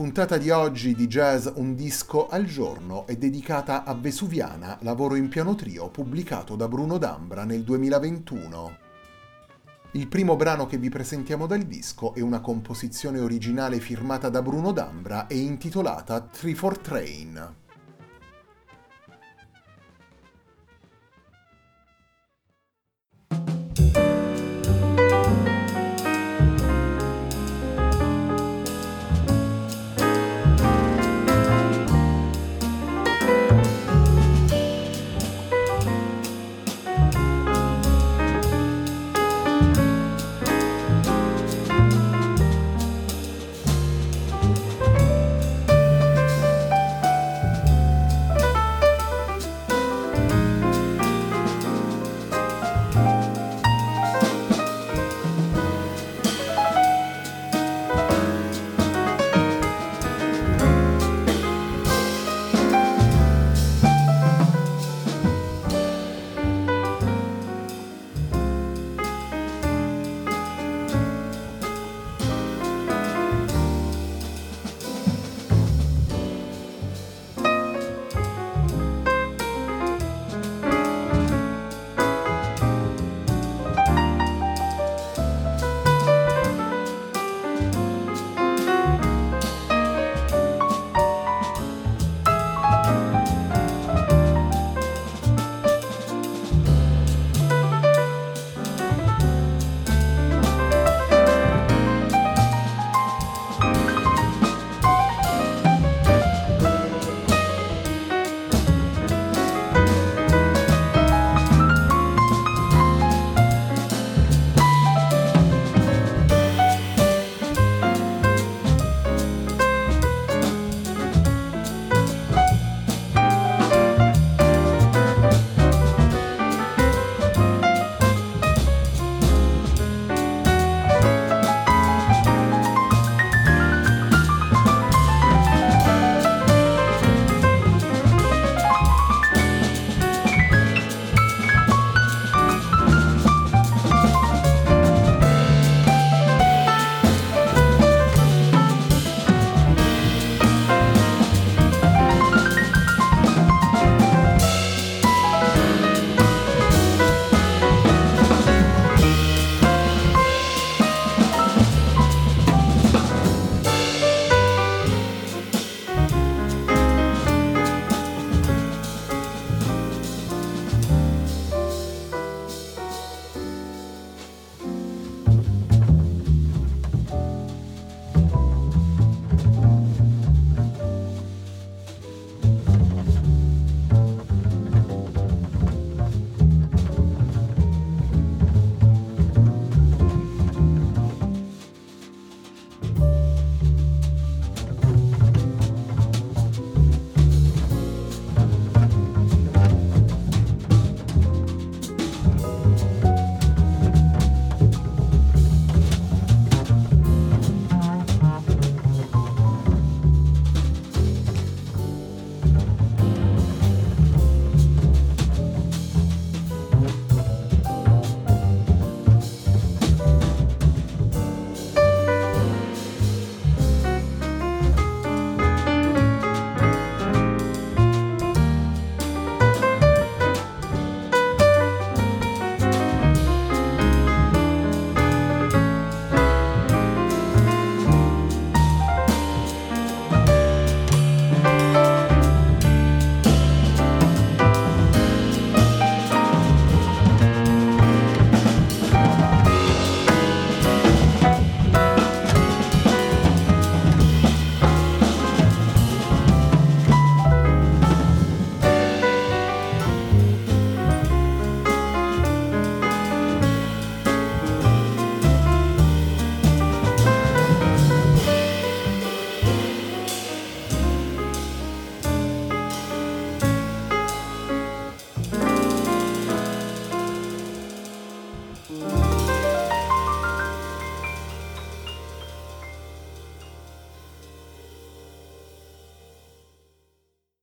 Puntata 0.00 0.38
di 0.38 0.48
oggi 0.48 0.94
di 0.94 1.06
Jazz 1.06 1.46
Un 1.56 1.74
disco 1.74 2.26
al 2.26 2.46
giorno 2.46 3.06
è 3.06 3.16
dedicata 3.16 3.84
a 3.84 3.92
Vesuviana, 3.92 4.78
lavoro 4.80 5.14
in 5.14 5.28
piano 5.28 5.54
trio 5.54 5.90
pubblicato 5.90 6.56
da 6.56 6.68
Bruno 6.68 6.96
D'Ambra 6.96 7.44
nel 7.44 7.62
2021. 7.64 8.78
Il 9.90 10.08
primo 10.08 10.36
brano 10.36 10.64
che 10.64 10.78
vi 10.78 10.88
presentiamo 10.88 11.46
dal 11.46 11.64
disco 11.64 12.14
è 12.14 12.22
una 12.22 12.40
composizione 12.40 13.20
originale 13.20 13.78
firmata 13.78 14.30
da 14.30 14.40
Bruno 14.40 14.72
D'Ambra 14.72 15.26
e 15.26 15.36
intitolata 15.36 16.18
Three 16.22 16.54
for 16.54 16.78
Train. 16.78 17.56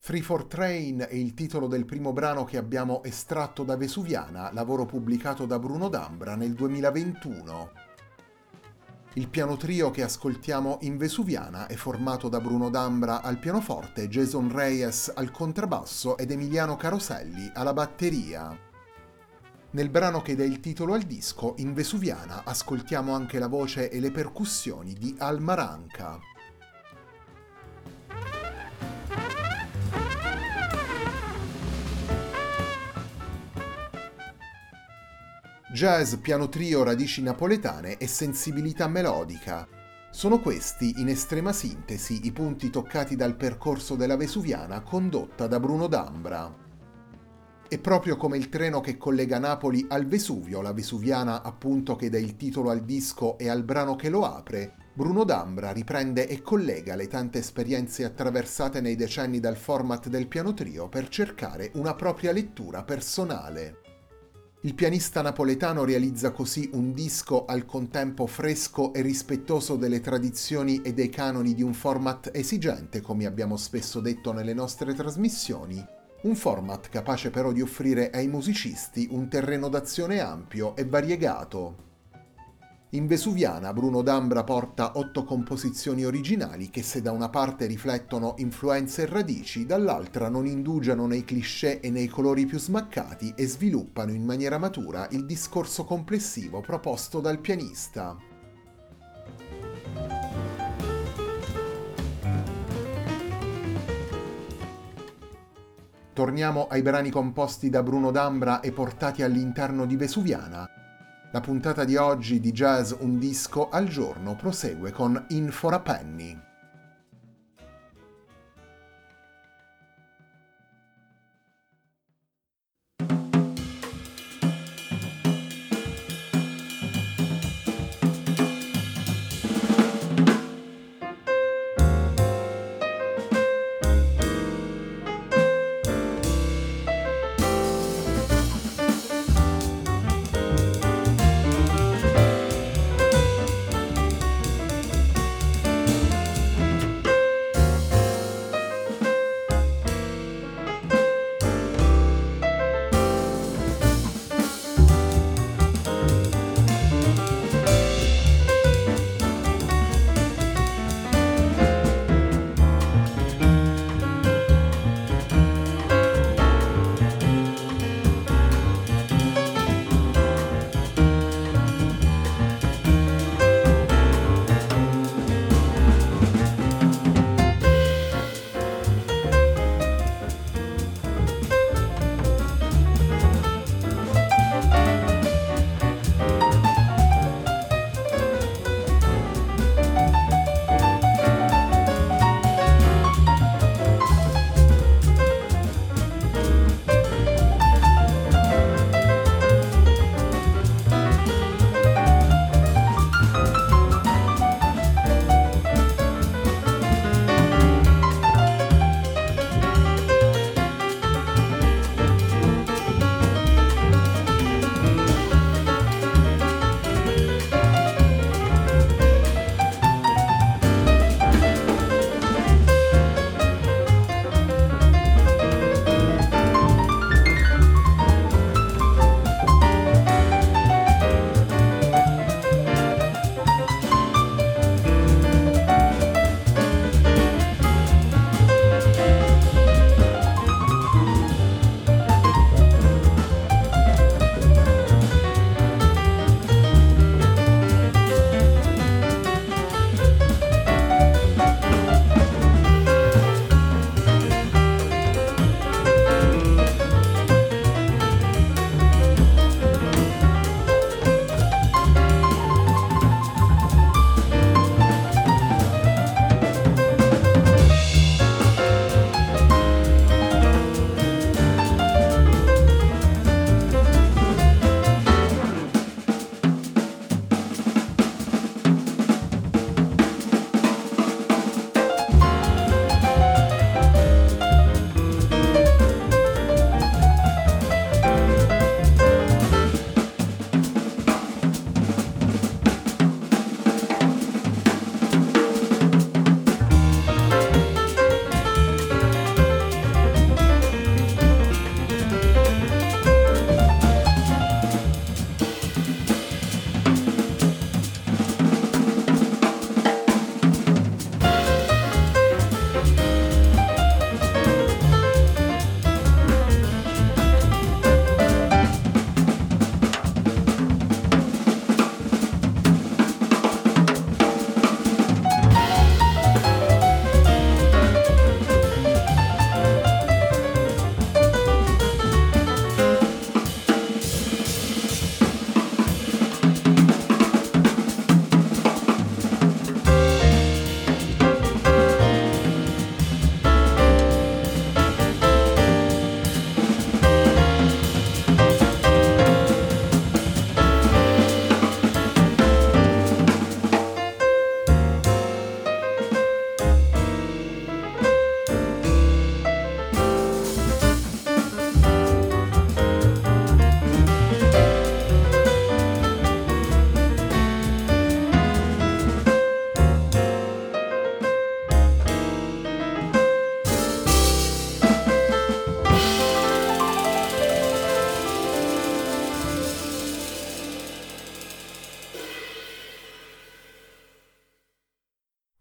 Free 0.07 0.21
for 0.21 0.45
Train 0.45 1.06
è 1.09 1.15
il 1.15 1.33
titolo 1.33 1.68
del 1.68 1.83
primo 1.83 2.13
brano 2.13 2.45
che 2.45 2.56
abbiamo 2.56 3.04
estratto 3.04 3.65
da 3.65 3.75
Vesuviana, 3.75 4.54
lavoro 4.54 4.86
pubblicato 4.86 5.45
da 5.45 5.59
Bruno 5.59 5.89
D'Ambra 5.89 6.38
nel 6.38 6.54
2021. 6.54 7.71
Il 9.15 9.27
piano 9.27 9.57
trio 9.57 9.92
che 9.92 10.04
ascoltiamo 10.04 10.77
in 10.83 10.95
Vesuviana 10.95 11.68
è 11.68 11.75
formato 11.75 12.30
da 12.30 12.39
Bruno 12.39 12.69
D'Ambra 12.69 13.21
al 13.21 13.38
pianoforte, 13.38 14.07
Jason 14.07 14.50
Reyes 14.50 15.12
al 15.13 15.30
contrabbasso 15.30 16.18
ed 16.18 16.31
Emiliano 16.31 16.77
Caroselli 16.77 17.51
alla 17.53 17.74
batteria. 17.74 18.57
Nel 19.71 19.89
brano 19.89 20.21
che 20.21 20.38
dà 20.38 20.45
il 20.45 20.62
titolo 20.62 20.94
al 20.94 21.01
disco, 21.01 21.56
in 21.57 21.74
Vesuviana, 21.74 22.45
ascoltiamo 22.45 23.13
anche 23.13 23.39
la 23.39 23.48
voce 23.48 23.89
e 23.89 24.00
le 24.00 24.12
percussioni 24.12 24.94
di 24.94 25.13
Al 25.18 25.42
Jazz, 35.77 36.15
piano 36.15 36.50
trio, 36.50 36.81
radici 36.81 37.21
napoletane 37.21 37.97
e 37.97 38.07
sensibilità 38.07 38.88
melodica. 38.88 39.68
Sono 40.09 40.39
questi, 40.39 40.95
in 40.97 41.07
estrema 41.07 41.53
sintesi, 41.53 42.21
i 42.24 42.31
punti 42.31 42.71
toccati 42.71 43.15
dal 43.15 43.35
percorso 43.35 43.95
della 43.95 44.18
Vesuviana 44.18 44.81
condotta 44.81 45.45
da 45.45 45.59
Bruno 45.59 45.85
D'Ambra. 45.85 46.51
E 47.68 47.77
proprio 47.77 48.18
come 48.18 48.38
il 48.38 48.50
treno 48.50 48.81
che 48.81 48.97
collega 48.97 49.38
Napoli 49.38 49.85
al 49.88 50.07
Vesuvio, 50.07 50.63
la 50.63 50.74
Vesuviana 50.74 51.44
appunto 51.44 51.95
che 51.95 52.09
dà 52.09 52.18
il 52.18 52.38
titolo 52.38 52.71
al 52.71 52.83
disco 52.83 53.38
e 53.38 53.47
al 53.47 53.63
brano 53.63 53.95
che 53.95 54.09
lo 54.09 54.25
apre, 54.25 54.77
Bruno 54.95 55.24
D'Ambra 55.24 55.74
riprende 55.74 56.27
e 56.27 56.41
collega 56.41 56.95
le 56.95 57.06
tante 57.06 57.38
esperienze 57.38 58.03
attraversate 58.03 58.81
nei 58.81 58.95
decenni 58.95 59.39
dal 59.39 59.57
format 59.57 60.07
del 60.07 60.27
piano 60.27 60.56
trio 60.56 60.89
per 60.89 61.07
cercare 61.07 61.69
una 61.75 61.94
propria 61.94 62.31
lettura 62.31 62.83
personale. 62.83 63.87
Il 64.62 64.74
pianista 64.74 65.21
napoletano 65.21 65.83
realizza 65.83 66.31
così 66.31 66.68
un 66.74 66.92
disco 66.92 67.45
al 67.45 67.63
contempo 67.65 68.25
fresco 68.25 68.92
e 68.92 69.04
rispettoso 69.04 69.75
delle 69.75 70.01
tradizioni 70.01 70.81
e 70.81 70.94
dei 70.94 71.09
canoni 71.09 71.54
di 71.54 71.62
un 71.62 71.75
format 71.75 72.31
esigente, 72.33 73.00
come 73.01 73.27
abbiamo 73.27 73.56
spesso 73.56 74.00
detto 74.00 74.33
nelle 74.33 74.56
nostre 74.56 74.95
trasmissioni, 74.95 75.86
un 76.24 76.36
format 76.36 76.89
capace 76.89 77.30
però 77.30 77.51
di 77.51 77.62
offrire 77.62 78.09
ai 78.09 78.27
musicisti 78.27 79.07
un 79.12 79.30
terreno 79.30 79.69
d'azione 79.69 80.21
ampio 80.21 80.75
e 80.75 80.86
variegato. 80.86 81.87
In 82.92 83.06
Vesuviana 83.06 83.74
Bruno 83.74 84.01
D'Ambra 84.01 84.45
porta 84.45 84.94
otto 84.95 85.25
composizioni 85.25 86.06
originali 86.06 86.69
che 86.69 86.81
se 86.84 87.01
da 87.01 87.12
una 87.12 87.28
parte 87.28 87.66
riflettono 87.66 88.36
influenze 88.38 89.01
e 89.01 89.06
radici, 89.07 89.65
dall'altra 89.65 90.29
non 90.29 90.46
indugiano 90.46 91.06
nei 91.06 91.25
cliché 91.25 91.82
e 91.82 91.89
nei 91.89 92.08
colori 92.08 92.46
più 92.46 92.58
smaccati 92.58 93.34
e 93.36 93.46
sviluppano 93.46 94.13
in 94.13 94.24
maniera 94.24 94.58
matura 94.58 95.06
il 95.12 95.25
discorso 95.25 95.84
complessivo 95.84 96.62
proposto 96.62 97.20
dal 97.20 97.39
pianista. 97.39 98.15
Torniamo 106.13 106.67
ai 106.67 106.82
brani 106.82 107.10
composti 107.10 107.70
da 107.70 107.84
Bruno 107.84 108.12
D'Ambra 108.12 108.62
e 108.62 108.72
portati 108.72 109.24
all'interno 109.24 109.86
di 109.86 109.98
Vesuviana, 109.98 110.67
la 111.38 111.41
puntata 111.41 111.84
di 111.84 111.96
oggi 111.96 112.39
di 112.39 112.51
Jazz 112.51 112.94
Un 112.98 113.20
disco 113.20 113.70
al 113.70 113.88
giorno 113.88 114.36
prosegue 114.36 114.89
con 114.89 115.24
In 115.29 115.51
for 115.51 115.74
a 115.74 115.79
Penny. 115.79 116.47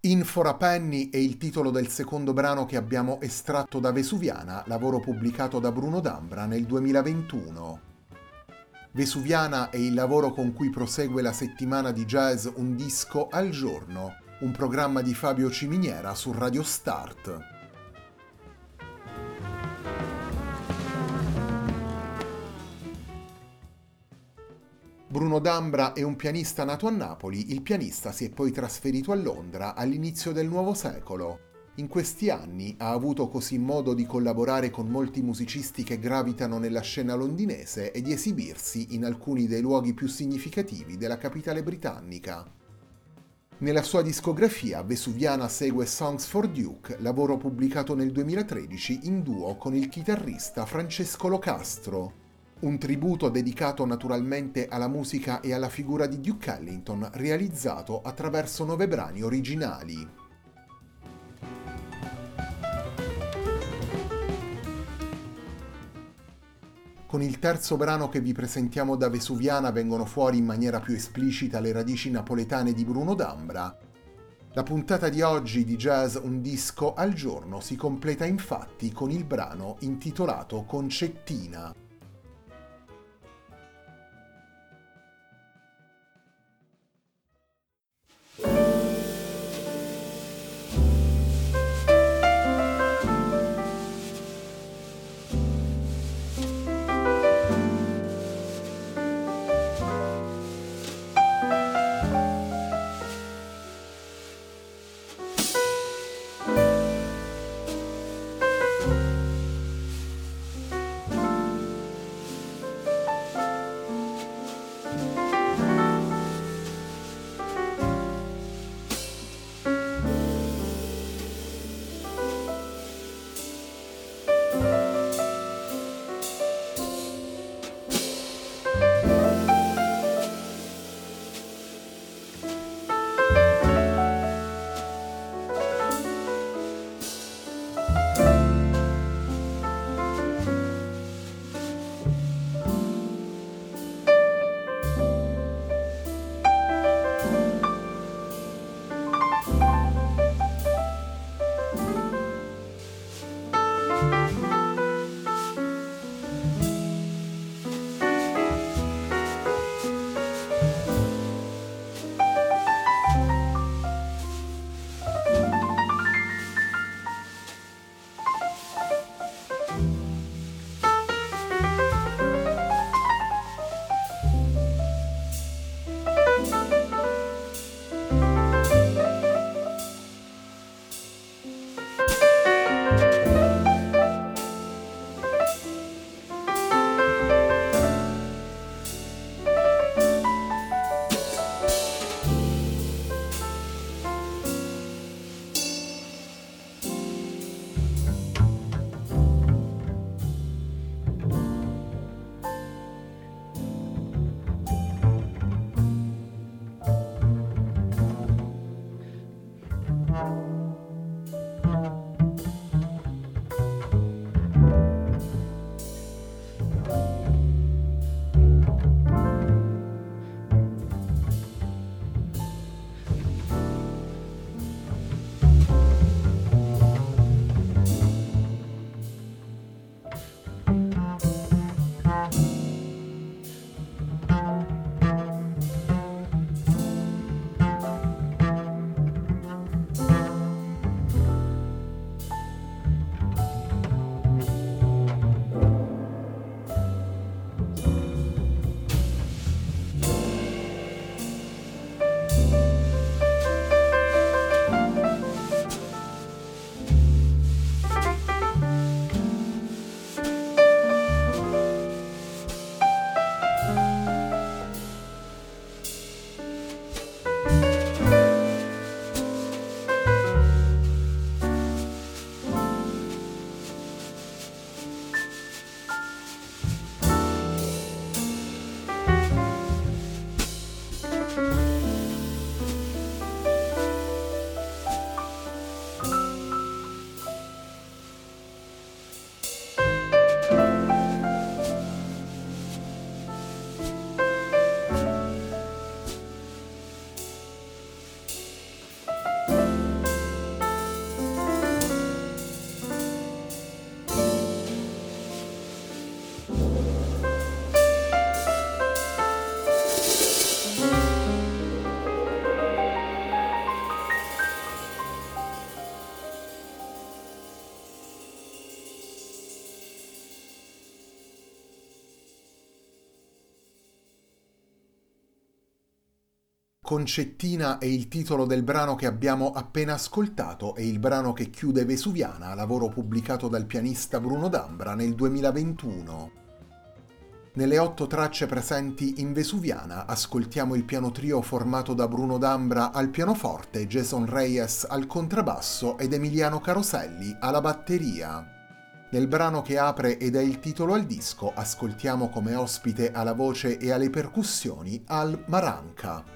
In 0.06 0.22
for 0.22 0.46
a 0.46 0.54
Penny 0.54 1.10
è 1.10 1.16
il 1.16 1.36
titolo 1.36 1.72
del 1.72 1.88
secondo 1.88 2.32
brano 2.32 2.64
che 2.64 2.76
abbiamo 2.76 3.20
estratto 3.20 3.80
da 3.80 3.90
Vesuviana, 3.90 4.62
lavoro 4.68 5.00
pubblicato 5.00 5.58
da 5.58 5.72
Bruno 5.72 5.98
D'Ambra 5.98 6.46
nel 6.46 6.64
2021. 6.64 7.80
Vesuviana 8.92 9.68
è 9.68 9.78
il 9.78 9.94
lavoro 9.94 10.30
con 10.30 10.52
cui 10.52 10.70
prosegue 10.70 11.22
la 11.22 11.32
settimana 11.32 11.90
di 11.90 12.04
jazz 12.04 12.46
Un 12.54 12.76
disco 12.76 13.26
al 13.26 13.50
giorno, 13.50 14.12
un 14.42 14.52
programma 14.52 15.02
di 15.02 15.12
Fabio 15.12 15.50
Ciminiera 15.50 16.14
su 16.14 16.30
Radio 16.30 16.62
Start. 16.62 17.55
Bruno 25.08 25.38
D'Ambra 25.38 25.92
è 25.92 26.02
un 26.02 26.16
pianista 26.16 26.64
nato 26.64 26.88
a 26.88 26.90
Napoli, 26.90 27.52
il 27.52 27.62
pianista 27.62 28.10
si 28.10 28.24
è 28.24 28.30
poi 28.30 28.50
trasferito 28.50 29.12
a 29.12 29.14
Londra 29.14 29.76
all'inizio 29.76 30.32
del 30.32 30.48
nuovo 30.48 30.74
secolo. 30.74 31.38
In 31.76 31.86
questi 31.86 32.28
anni 32.28 32.74
ha 32.78 32.90
avuto 32.90 33.28
così 33.28 33.56
modo 33.56 33.94
di 33.94 34.04
collaborare 34.04 34.68
con 34.70 34.88
molti 34.88 35.22
musicisti 35.22 35.84
che 35.84 36.00
gravitano 36.00 36.58
nella 36.58 36.80
scena 36.80 37.14
londinese 37.14 37.92
e 37.92 38.02
di 38.02 38.10
esibirsi 38.10 38.96
in 38.96 39.04
alcuni 39.04 39.46
dei 39.46 39.60
luoghi 39.60 39.94
più 39.94 40.08
significativi 40.08 40.96
della 40.96 41.18
capitale 41.18 41.62
britannica. 41.62 42.44
Nella 43.58 43.82
sua 43.84 44.02
discografia 44.02 44.82
Vesuviana 44.82 45.46
segue 45.46 45.86
Songs 45.86 46.26
for 46.26 46.48
Duke, 46.48 46.96
lavoro 46.98 47.36
pubblicato 47.36 47.94
nel 47.94 48.10
2013 48.10 49.00
in 49.04 49.22
duo 49.22 49.56
con 49.56 49.72
il 49.72 49.88
chitarrista 49.88 50.66
Francesco 50.66 51.28
Locastro, 51.28 52.24
un 52.58 52.78
tributo 52.78 53.28
dedicato 53.28 53.84
naturalmente 53.84 54.66
alla 54.66 54.88
musica 54.88 55.40
e 55.40 55.52
alla 55.52 55.68
figura 55.68 56.06
di 56.06 56.20
Duke 56.20 56.54
Ellington 56.54 57.10
realizzato 57.12 58.00
attraverso 58.00 58.64
nove 58.64 58.88
brani 58.88 59.22
originali. 59.22 60.24
Con 67.06 67.22
il 67.22 67.38
terzo 67.38 67.76
brano 67.76 68.08
che 68.08 68.20
vi 68.20 68.32
presentiamo 68.32 68.96
da 68.96 69.08
Vesuviana 69.08 69.70
vengono 69.70 70.06
fuori 70.06 70.38
in 70.38 70.44
maniera 70.44 70.80
più 70.80 70.94
esplicita 70.94 71.60
le 71.60 71.72
radici 71.72 72.10
napoletane 72.10 72.72
di 72.72 72.84
Bruno 72.84 73.14
D'Ambra. 73.14 73.78
La 74.54 74.62
puntata 74.62 75.10
di 75.10 75.20
oggi 75.20 75.64
di 75.64 75.76
Jazz 75.76 76.16
Un 76.16 76.40
disco 76.40 76.94
al 76.94 77.12
giorno 77.12 77.60
si 77.60 77.76
completa 77.76 78.24
infatti 78.24 78.90
con 78.92 79.10
il 79.10 79.24
brano 79.24 79.76
intitolato 79.80 80.64
Concettina. 80.64 81.85
Concettina 326.86 327.78
è 327.78 327.84
il 327.84 328.06
titolo 328.06 328.46
del 328.46 328.62
brano 328.62 328.94
che 328.94 329.06
abbiamo 329.06 329.50
appena 329.50 329.94
ascoltato 329.94 330.76
e 330.76 330.86
il 330.86 331.00
brano 331.00 331.32
che 331.32 331.50
chiude 331.50 331.84
Vesuviana, 331.84 332.54
lavoro 332.54 332.86
pubblicato 332.90 333.48
dal 333.48 333.66
pianista 333.66 334.20
Bruno 334.20 334.46
D'Ambra 334.46 334.94
nel 334.94 335.16
2021. 335.16 336.30
Nelle 337.54 337.78
otto 337.80 338.06
tracce 338.06 338.46
presenti 338.46 339.20
in 339.20 339.32
Vesuviana 339.32 340.06
ascoltiamo 340.06 340.76
il 340.76 340.84
piano 340.84 341.10
trio 341.10 341.42
formato 341.42 341.92
da 341.92 342.06
Bruno 342.06 342.38
D'Ambra 342.38 342.92
al 342.92 343.08
pianoforte, 343.08 343.88
Jason 343.88 344.24
Reyes 344.24 344.86
al 344.88 345.08
contrabbasso 345.08 345.98
ed 345.98 346.12
Emiliano 346.12 346.60
Caroselli 346.60 347.36
alla 347.40 347.60
batteria. 347.60 348.46
Nel 349.10 349.26
brano 349.26 349.60
che 349.60 349.76
apre 349.76 350.18
ed 350.18 350.36
è 350.36 350.40
il 350.40 350.60
titolo 350.60 350.94
al 350.94 351.04
disco 351.04 351.50
ascoltiamo 351.52 352.28
come 352.28 352.54
ospite 352.54 353.10
alla 353.10 353.32
voce 353.32 353.76
e 353.76 353.90
alle 353.90 354.08
percussioni 354.08 355.02
Al 355.06 355.42
Maranca. 355.46 356.35